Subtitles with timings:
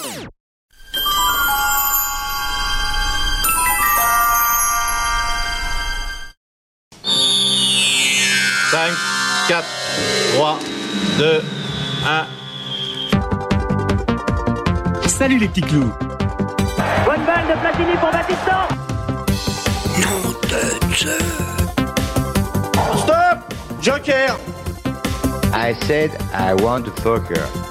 [0.00, 0.16] 5,
[9.48, 9.64] 4,
[10.34, 10.58] 3,
[11.18, 11.42] 2,
[12.06, 12.26] 1.
[15.06, 15.92] Salut les petits clous
[17.04, 18.68] Bonne balle de Platini pour Batista
[22.96, 24.38] Stop Joker
[25.52, 27.69] I said I want to poker.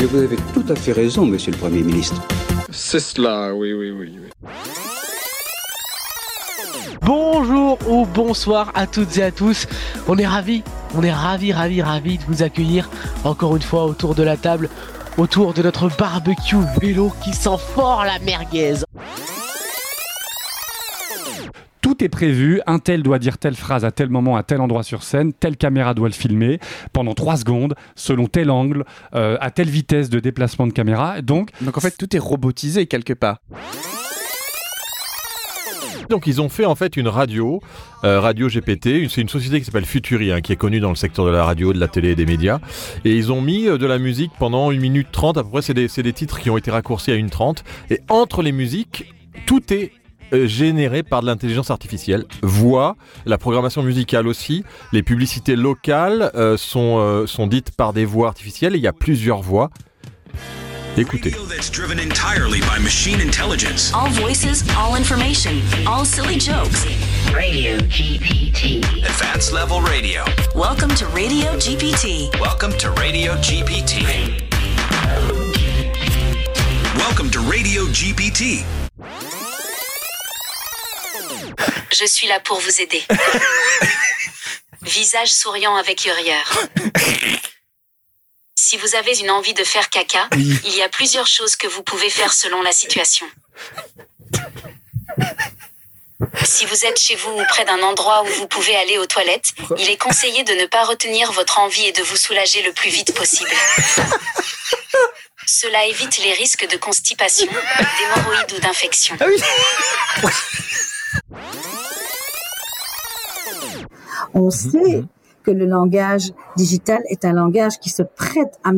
[0.00, 2.22] Et vous avez tout à fait raison, monsieur le Premier ministre.
[2.70, 4.18] C'est cela, oui, oui, oui.
[4.18, 4.50] oui.
[7.02, 9.66] Bonjour ou bonsoir à toutes et à tous.
[10.08, 10.62] On est ravis,
[10.94, 12.88] on est ravis, ravis, ravis de vous accueillir
[13.24, 14.70] encore une fois autour de la table,
[15.18, 18.76] autour de notre barbecue vélo qui sent fort la merguez.
[22.00, 24.82] Tout est prévu, un tel doit dire telle phrase à tel moment, à tel endroit
[24.82, 26.58] sur scène, telle caméra doit le filmer
[26.94, 31.20] pendant 3 secondes, selon tel angle, euh, à telle vitesse de déplacement de caméra.
[31.20, 33.40] Donc, Donc en fait, tout est robotisé quelque part.
[36.08, 37.60] Donc ils ont fait en fait une radio,
[38.04, 40.88] euh, Radio GPT, une- c'est une société qui s'appelle Futuri, hein, qui est connue dans
[40.88, 42.60] le secteur de la radio, de la télé et des médias.
[43.04, 45.60] Et ils ont mis euh, de la musique pendant une minute trente, à peu près,
[45.60, 47.62] c'est des, c'est des titres qui ont été raccourcis à une trente.
[47.90, 49.12] Et entre les musiques,
[49.44, 49.92] tout est
[50.32, 52.24] euh, généré par de l'intelligence artificielle.
[52.42, 58.04] Voix, la programmation musicale aussi, les publicités locales euh, sont, euh, sont dites par des
[58.04, 59.70] voix artificielles et il y a plusieurs voix.
[60.96, 61.32] Écoutez.
[63.94, 65.52] All voices, all information,
[65.86, 66.84] all silly jokes.
[67.32, 68.84] Radio GPT.
[69.04, 70.22] Advanced level radio.
[70.54, 72.28] Welcome to Radio GPT.
[72.40, 74.04] Welcome to Radio GPT.
[76.96, 78.64] Welcome to Radio GPT.
[81.92, 83.02] Je suis là pour vous aider.
[84.82, 86.52] Visage souriant avec hurrieur.
[88.54, 91.82] Si vous avez une envie de faire caca, il y a plusieurs choses que vous
[91.82, 93.26] pouvez faire selon la situation.
[96.44, 99.52] Si vous êtes chez vous ou près d'un endroit où vous pouvez aller aux toilettes,
[99.78, 102.90] il est conseillé de ne pas retenir votre envie et de vous soulager le plus
[102.90, 103.50] vite possible.
[105.46, 109.16] Cela évite les risques de constipation, d'hémorroïdes ou d'infection.
[114.34, 115.04] On sait
[115.42, 118.72] que le langage digital est un langage qui se prête à,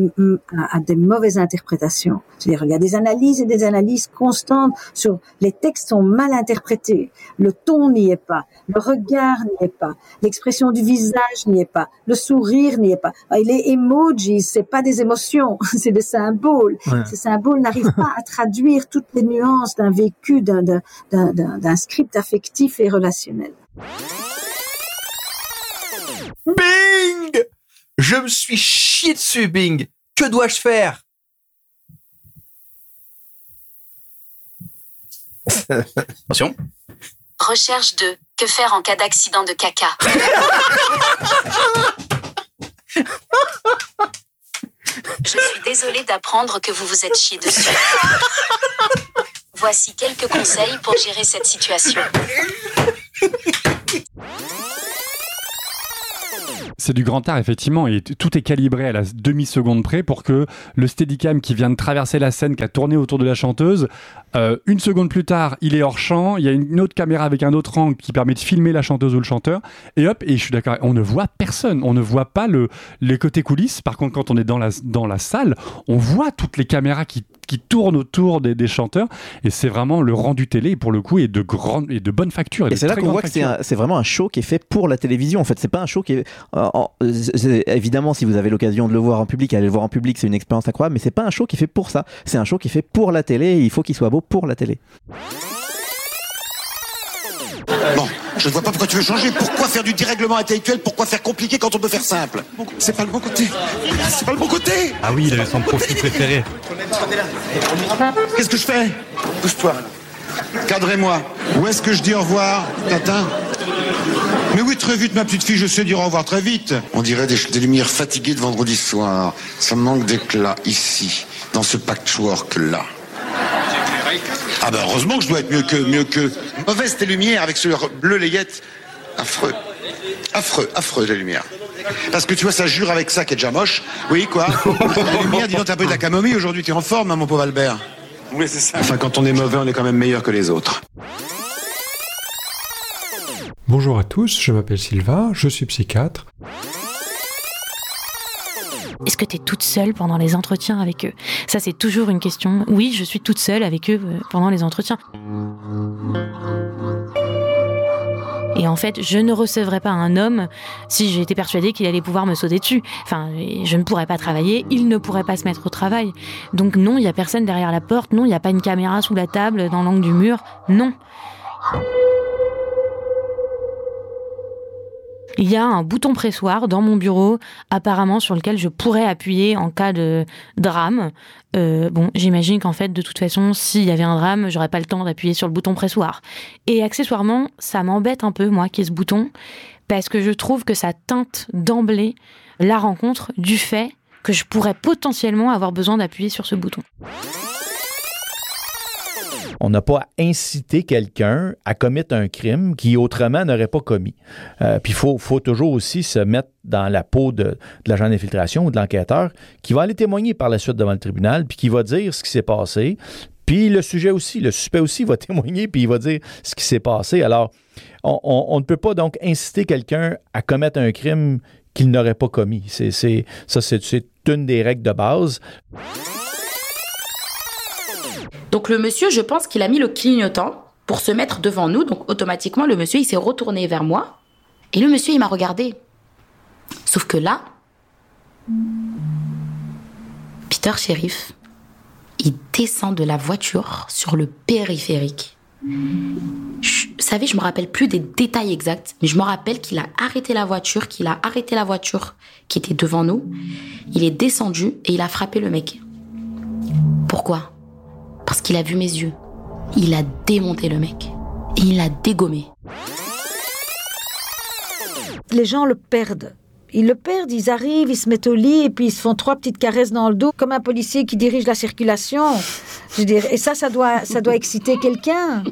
[0.57, 2.21] à- à des mauvaises interprétations.
[2.39, 6.33] C'est-à-dire, il y a des analyses et des analyses constantes sur les textes sont mal
[6.33, 11.61] interprétés, le ton n'y est pas, le regard n'y est pas, l'expression du visage n'y
[11.61, 13.13] est pas, le sourire n'y est pas.
[13.29, 16.79] Ah, Les emojis, c'est pas des émotions, c'est des symboles.
[16.87, 17.05] Ouais.
[17.07, 22.89] Ces symboles n'arrivent pas à traduire toutes les nuances d'un vécu, d'un script affectif et
[22.89, 23.51] relationnel.
[26.47, 27.45] Bing
[27.99, 31.03] Je me suis chié dessus, Bing Que dois-je faire?
[35.69, 36.55] Attention.
[37.39, 39.89] Recherche de que faire en cas d'accident de caca?
[45.25, 47.69] Je suis désolée d'apprendre que vous vous êtes chié dessus.
[49.55, 52.03] Voici quelques conseils pour gérer cette situation.
[56.83, 60.47] C'est du grand art, effectivement, et tout est calibré à la demi-seconde près pour que
[60.75, 63.89] le steadicam qui vient de traverser la scène, qui a tourné autour de la chanteuse,
[64.35, 67.25] euh, une seconde plus tard, il est hors champ, il y a une autre caméra
[67.25, 69.61] avec un autre angle qui permet de filmer la chanteuse ou le chanteur,
[69.97, 72.69] et hop, et je suis d'accord, on ne voit personne, on ne voit pas le,
[73.01, 73.81] les côtés coulisses.
[73.83, 75.55] Par contre, quand on est dans la, dans la salle,
[75.89, 79.09] on voit toutes les caméras qui, qui tournent autour des, des chanteurs,
[79.45, 82.31] et c'est vraiment le rendu télé, pour le coup, est de, grande, et de bonne
[82.31, 82.69] facture.
[82.73, 83.61] Et c'est là qu'on voit que c'est facture.
[83.61, 85.41] un- c'est vraiment un show qui est fait pour la télévision.
[85.41, 86.27] En fait, c'est pas un show qui est.
[86.57, 86.91] euh, en-
[87.67, 90.19] évidemment, si vous avez l'occasion de le voir en public, aller le voir en public,
[90.19, 90.95] c'est une expérience incroyable.
[90.95, 92.05] Mais c'est pas un show qui est fait pour ça.
[92.25, 93.47] C'est un show qui est fait pour la télé.
[93.47, 94.79] Et il faut qu'il soit beau pour la télé.
[97.97, 98.07] Bon,
[98.37, 99.31] je ne vois pas pourquoi tu veux changer.
[99.33, 100.79] Pourquoi faire du dérèglement intellectuel?
[100.81, 102.43] Pourquoi faire compliqué quand on peut faire simple?
[102.79, 103.49] C'est pas le bon côté.
[104.09, 104.73] C'est pas le bon côté.
[105.03, 106.45] Ah oui, il avait son profil préféré.
[108.37, 108.89] Qu'est-ce que je fais?
[109.41, 109.75] Pousse-toi.
[110.67, 111.21] Cadrez-moi.
[111.61, 113.27] Où est-ce que je dis au revoir, Tintin?
[114.55, 116.75] Mais oui, très vite, ma petite fille, je sais dire au revoir très vite.
[116.93, 119.35] On dirait des, des lumières fatiguées de vendredi soir.
[119.59, 122.85] Ça me manque d'éclat ici, dans ce patchwork-là.
[124.65, 126.31] Ah ben heureusement que je dois être mieux que mieux que
[126.67, 127.69] mauvaise tes lumières avec ce
[128.01, 128.63] bleu layette.
[129.19, 129.55] Affreux.
[130.35, 131.45] Affreux affreux les lumières.
[132.13, 133.83] Parce que tu vois ça jure avec ça qui est déjà moche.
[134.11, 134.47] Oui quoi?
[134.67, 136.63] Les lumières dis donc t'as un peu de la camomille aujourd'hui?
[136.63, 137.79] Tu es en forme hein, mon pauvre Albert.
[138.33, 138.79] Oui c'est ça.
[138.79, 140.83] Enfin quand on est mauvais on est quand même meilleur que les autres
[143.73, 146.27] Bonjour à tous, je m'appelle Sylvain, je suis psychiatre.
[149.07, 151.15] Est-ce que tu es toute seule pendant les entretiens avec eux?
[151.47, 152.67] Ça, c'est toujours une question.
[152.69, 154.99] Oui, je suis toute seule avec eux euh, pendant les entretiens.
[158.57, 160.49] Et en fait, je ne recevrais pas un homme
[160.89, 162.83] si j'étais persuadée qu'il allait pouvoir me sauter dessus.
[163.05, 163.31] Enfin,
[163.65, 166.13] je ne pourrais pas travailler, il ne pourrait pas se mettre au travail.
[166.53, 168.61] Donc non, il n'y a personne derrière la porte, non, il n'y a pas une
[168.61, 170.93] caméra sous la table, dans l'angle du mur, non.
[175.39, 177.39] Il y a un bouton pressoir dans mon bureau,
[177.71, 180.25] apparemment sur lequel je pourrais appuyer en cas de
[180.57, 181.11] drame.
[181.57, 184.79] Euh, bon, j'imagine qu'en fait, de toute façon, s'il y avait un drame, j'aurais pas
[184.79, 186.21] le temps d'appuyer sur le bouton pressoir.
[186.67, 189.31] Et accessoirement, ça m'embête un peu, moi, qui ce bouton,
[189.89, 192.15] parce que je trouve que ça teinte d'emblée
[192.59, 193.91] la rencontre du fait
[194.23, 196.83] que je pourrais potentiellement avoir besoin d'appuyer sur ce bouton.
[199.61, 204.15] On n'a pas incité quelqu'un à commettre un crime qui autrement n'aurait pas commis.
[204.61, 207.57] Euh, puis il faut, toujours aussi se mettre dans la peau de,
[207.87, 209.31] l'agent d'infiltration ou de l'enquêteur
[209.63, 212.23] qui va aller témoigner par la suite devant le tribunal, puis qui va dire ce
[212.23, 212.97] qui s'est passé.
[213.47, 216.65] Puis le sujet aussi, le suspect aussi va témoigner, puis il va dire ce qui
[216.65, 217.23] s'est passé.
[217.23, 217.53] Alors,
[218.03, 221.39] on, ne peut pas donc inciter quelqu'un à commettre un crime
[221.75, 222.65] qu'il n'aurait pas commis.
[222.69, 225.41] Ça, c'est une des règles de base.
[228.53, 231.85] Donc le monsieur, je pense qu'il a mis le clignotant pour se mettre devant nous.
[231.85, 234.19] Donc automatiquement, le monsieur, il s'est retourné vers moi.
[234.75, 235.75] Et le monsieur, il m'a regardé.
[236.85, 237.41] Sauf que là,
[240.51, 241.33] Peter Sheriff,
[242.19, 245.37] il descend de la voiture sur le périphérique.
[246.61, 249.79] Je, vous savez, je me rappelle plus des détails exacts, mais je me rappelle qu'il
[249.79, 252.17] a arrêté la voiture, qu'il a arrêté la voiture
[252.49, 253.25] qui était devant nous.
[253.95, 255.81] Il est descendu et il a frappé le mec.
[257.09, 257.53] Pourquoi?
[258.27, 259.13] Parce qu'il a vu mes yeux.
[259.77, 261.11] Il a démonté le mec.
[261.57, 262.47] Et il l'a dégommé.
[265.31, 266.35] Les gens le perdent.
[266.75, 269.15] Ils le perdent, ils arrivent, ils se mettent au lit et puis ils se font
[269.15, 272.25] trois petites caresses dans le dos comme un policier qui dirige la circulation.
[272.97, 275.45] Je dire, et ça, ça doit, ça doit exciter quelqu'un.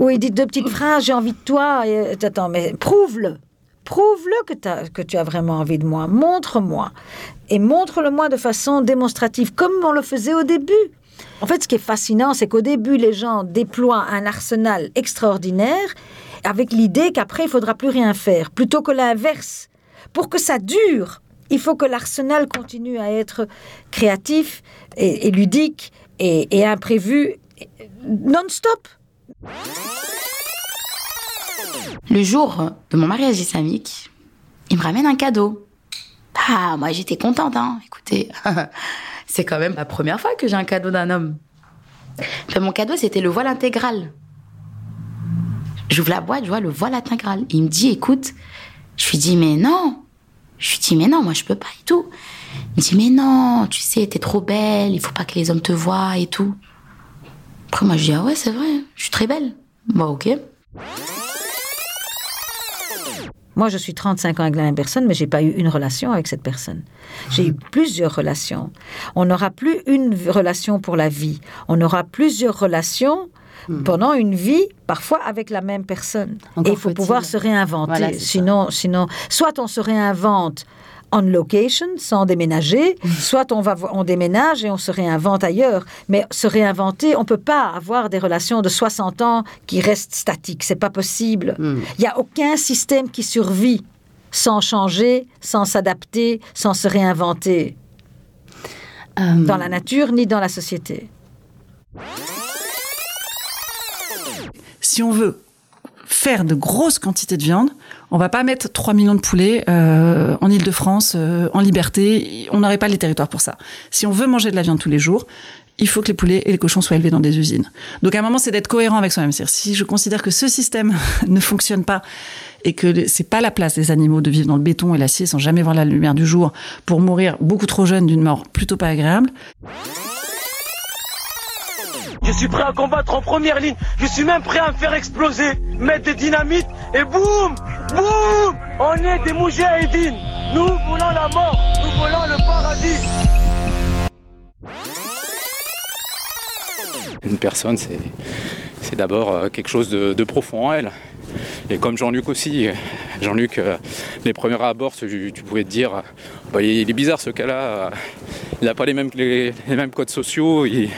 [0.00, 1.86] Ou il dit deux petites phrases, j'ai envie de toi.
[1.86, 3.38] Et, attends, mais prouve-le.
[3.84, 6.08] Prouve-le que, que tu as vraiment envie de moi.
[6.08, 6.90] Montre-moi.
[7.48, 10.72] Et montre-le-moi de façon démonstrative, comme on le faisait au début.
[11.40, 15.94] En fait, ce qui est fascinant, c'est qu'au début, les gens déploient un arsenal extraordinaire
[16.44, 19.68] avec l'idée qu'après, il faudra plus rien faire, plutôt que l'inverse.
[20.12, 23.46] Pour que ça dure, il faut que l'arsenal continue à être
[23.90, 24.62] créatif
[24.96, 27.36] et, et ludique et, et imprévu
[28.04, 28.88] non-stop.
[32.10, 34.10] Le jour de mon mariage islamique,
[34.70, 35.66] il me ramène un cadeau.
[36.48, 37.78] Ah, moi j'étais contente, hein.
[37.86, 38.30] Écoutez,
[39.32, 41.38] c'est quand même la première fois que j'ai un cadeau d'un homme.
[42.48, 44.12] Enfin, mon cadeau, c'était le voile intégral.
[45.88, 47.46] J'ouvre la boîte, je vois le voile intégral.
[47.48, 48.34] Il me dit, écoute,
[48.98, 50.02] je lui dis, mais non.
[50.58, 52.10] Je lui dis, mais non, moi je peux pas et tout.
[52.76, 55.50] Il me dit, mais non, tu sais, t'es trop belle, il faut pas que les
[55.50, 56.54] hommes te voient et tout.
[57.68, 59.54] Après, moi je dis, ah ouais, c'est vrai, je suis très belle.
[59.86, 60.28] Bon, ok.
[63.56, 66.12] Moi, je suis 35 ans avec la même personne, mais j'ai pas eu une relation
[66.12, 66.82] avec cette personne.
[67.30, 68.70] J'ai eu plusieurs relations.
[69.14, 71.40] On n'aura plus une relation pour la vie.
[71.68, 73.28] On aura plusieurs relations
[73.84, 76.38] pendant une vie, parfois avec la même personne.
[76.56, 77.98] Encore Et il faut pouvoir se réinventer.
[77.98, 80.64] Voilà, sinon, sinon, soit on se réinvente
[81.12, 85.84] on location, sans déménager, soit on, va, on déménage et on se réinvente ailleurs.
[86.08, 90.64] Mais se réinventer, on peut pas avoir des relations de 60 ans qui restent statiques.
[90.64, 91.56] C'est pas possible.
[91.60, 93.84] Il n'y a aucun système qui survit
[94.30, 97.76] sans changer, sans s'adapter, sans se réinventer.
[99.18, 101.10] Dans la nature ni dans la société.
[104.80, 105.38] si on veut
[106.04, 107.70] faire de grosses quantités de viande,
[108.10, 112.48] on va pas mettre 3 millions de poulets euh, en Ile-de-France, euh, en liberté.
[112.52, 113.56] On n'aurait pas les territoires pour ça.
[113.90, 115.26] Si on veut manger de la viande tous les jours,
[115.78, 117.70] il faut que les poulets et les cochons soient élevés dans des usines.
[118.02, 119.32] Donc à un moment, c'est d'être cohérent avec soi-même.
[119.32, 120.94] Si je considère que ce système
[121.26, 122.02] ne fonctionne pas
[122.64, 125.26] et que c'est pas la place des animaux de vivre dans le béton et l'acier
[125.26, 126.52] sans jamais voir la lumière du jour
[126.86, 129.30] pour mourir beaucoup trop jeune d'une mort plutôt pas agréable,
[132.24, 133.74] Je suis prêt à combattre en première ligne.
[133.98, 137.54] Je suis même prêt à me faire exploser, mettre des dynamites et boum,
[137.94, 140.16] boum, on est des moudjahidines.
[140.54, 142.98] Nous voulons la mort, nous voulons le paradis.
[147.24, 147.98] Une personne, c'est,
[148.82, 150.90] c'est d'abord euh, quelque chose de, profond en elle.
[151.70, 152.72] Et comme Jean-Luc aussi, euh,
[153.20, 153.76] Jean-Luc, euh,
[154.24, 156.02] les premiers abords, tu, tu pouvais te dire,
[156.52, 157.90] bah, il est bizarre ce cas-là,
[158.60, 160.90] il n'a pas les mêmes, les, les mêmes codes sociaux, il,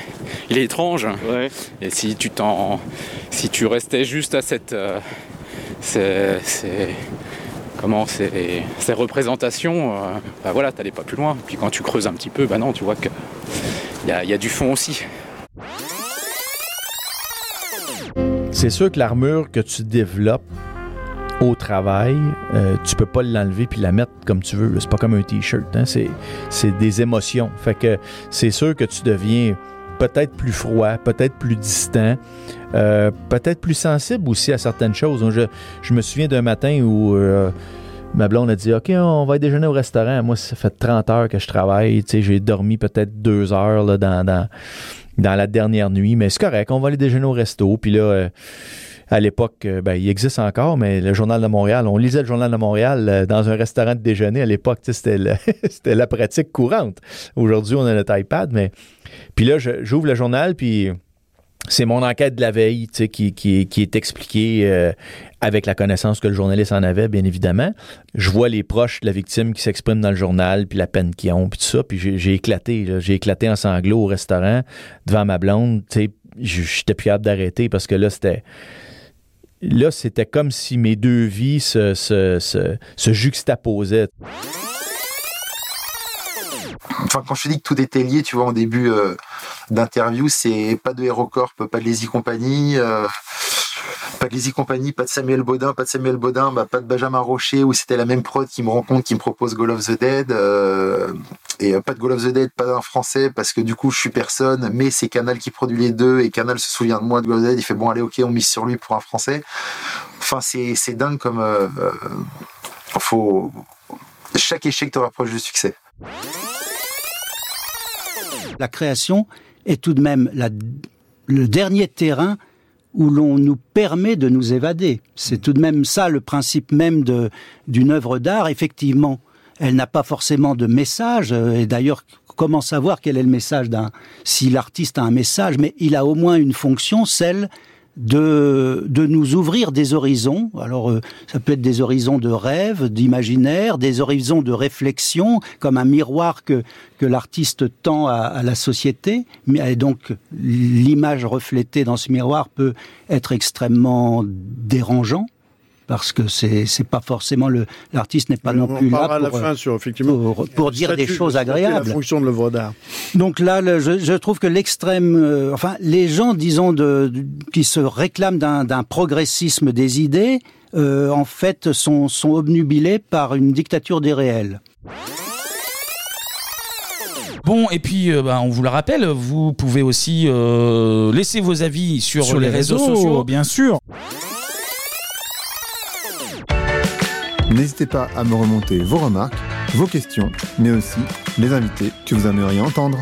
[0.51, 1.07] il est étrange.
[1.81, 2.81] Et si tu t'en,
[3.31, 4.99] si tu restais juste à cette, euh,
[5.81, 6.91] c'est, c'est-
[7.81, 9.97] comment ces, ces représentations, euh,
[10.43, 11.37] bah voilà, t'allais pas plus loin.
[11.47, 13.11] Puis quand tu creuses un petit peu, bah non, tu vois qu'il
[14.09, 15.05] y a, y a du fond aussi.
[18.53, 20.43] C'est sûr que l'armure que tu développes
[21.41, 22.17] au travail,
[22.55, 24.79] euh, tu peux pas l'enlever puis la mettre comme tu veux.
[24.79, 25.65] C'est pas comme un t-shirt.
[25.75, 25.85] hein.
[25.85, 26.09] C'est,
[26.49, 27.51] c'est des émotions.
[27.63, 27.99] Fait que
[28.31, 29.57] c'est sûr que tu deviens
[30.09, 32.17] peut-être plus froid, peut-être plus distant,
[32.75, 35.25] euh, peut-être plus sensible aussi à certaines choses.
[35.83, 37.51] Je, me souviens d'un matin où euh,
[38.15, 40.23] ma blonde a dit OK, on va déjeuner au restaurant.
[40.23, 42.05] Moi, ça fait 30 heures que je travaille.
[42.07, 44.49] J'ai dormi peut-être deux heures là, dans, dans,
[45.17, 47.77] dans la dernière nuit, mais c'est correct, on va aller déjeuner au resto.
[47.77, 48.29] Puis là, euh,
[49.09, 52.27] à l'époque, euh, ben, il existe encore, mais le Journal de Montréal, on lisait le
[52.27, 54.43] Journal de Montréal euh, dans un restaurant de déjeuner.
[54.43, 55.19] À l'époque, c'était
[55.95, 56.99] la pratique courante.
[57.37, 58.71] Aujourd'hui, on a notre iPad, mais.
[59.35, 60.91] Puis là, j'ouvre le journal, puis
[61.69, 64.93] c'est mon enquête de la veille tu sais, qui, qui, qui est expliquée euh,
[65.41, 67.73] avec la connaissance que le journaliste en avait, bien évidemment.
[68.15, 71.15] Je vois les proches de la victime qui s'expriment dans le journal, puis la peine
[71.15, 71.83] qu'ils ont, puis tout ça.
[71.83, 72.87] Puis j'ai éclaté.
[72.99, 74.63] J'ai éclaté en sanglots au restaurant
[75.07, 75.83] devant ma blonde.
[75.91, 78.43] Tu sais, J'étais plus capable d'arrêter parce que là, c'était...
[79.71, 84.09] Là, c'était comme si mes deux vies se, se, se, se juxtaposaient.
[87.05, 89.17] Enfin, quand je dis que tout était lié, tu vois, en début euh,
[89.71, 93.07] d'interview, c'est pas de HeroCorp, pas de Lazy Company, euh,
[94.25, 96.87] pas de Lazy Company, pas de Samuel Baudin, pas de Samuel Baudin, bah, pas de
[96.87, 99.85] Benjamin Rocher, où c'était la même prod qui me rencontre, qui me propose Goal of
[99.85, 101.13] the Dead, euh,
[101.61, 103.91] et euh, pas de Goal of the Dead, pas d'un français, parce que du coup,
[103.91, 107.05] je suis personne, mais c'est Canal qui produit les deux, et Canal se souvient de
[107.05, 108.79] moi de Goal of the Dead, il fait bon, allez, ok, on mise sur lui
[108.79, 109.45] pour un français.
[110.21, 111.41] Enfin, c'est dingue comme.
[111.41, 111.69] euh.
[114.37, 115.75] Chaque échec te rapproche du succès.
[118.59, 119.27] La création
[119.67, 120.31] est tout de même
[121.27, 122.39] le dernier terrain
[122.95, 125.01] où l'on nous permet de nous évader.
[125.17, 127.05] C'est tout de même ça le principe même
[127.69, 128.49] d'une œuvre d'art.
[128.49, 129.21] Effectivement,
[129.59, 132.05] elle n'a pas forcément de message, euh, et d'ailleurs,
[132.37, 133.91] comment savoir quel est le message d'un,
[134.25, 137.49] si l'artiste a un message, mais il a au moins une fonction, celle
[137.97, 140.51] de, de nous ouvrir des horizons.
[140.59, 145.77] Alors, euh, ça peut être des horizons de rêve, d'imaginaire, des horizons de réflexion, comme
[145.79, 146.63] un miroir que,
[146.99, 149.27] que l'artiste tend à, à la société.
[149.47, 152.75] Mais et donc, l'image reflétée dans ce miroir peut
[153.09, 155.27] être extrêmement dérangeant.
[155.87, 159.17] Parce que c'est c'est pas forcément le l'artiste n'est pas non on plus là parlera
[159.17, 161.87] à la pour, fin sur effectivement pour, dire des choses agréables.
[161.87, 162.73] La fonction de l'œuvre d'art.
[163.15, 167.27] Donc là, le- je, je trouve que l'extrême, euh, enfin, les gens, disons, de, de-
[167.53, 170.39] qui se réclament d'un d'un progressisme des idées,
[170.75, 174.63] euh, en fait, sont, sont obnubilés par une dictature des réels.
[177.45, 181.63] Bon, et puis, euh, bah, on vous le rappelle, vous pouvez aussi euh, laisser vos
[181.63, 183.25] avis sur, Sur les, les réseaux, réseaux, sociaux.
[183.25, 183.79] bien sûr.
[187.55, 189.39] N'hésitez pas à me remonter vos remarques,
[189.75, 190.99] vos questions, mais aussi
[191.39, 192.99] les invités que vous aimeriez entendre.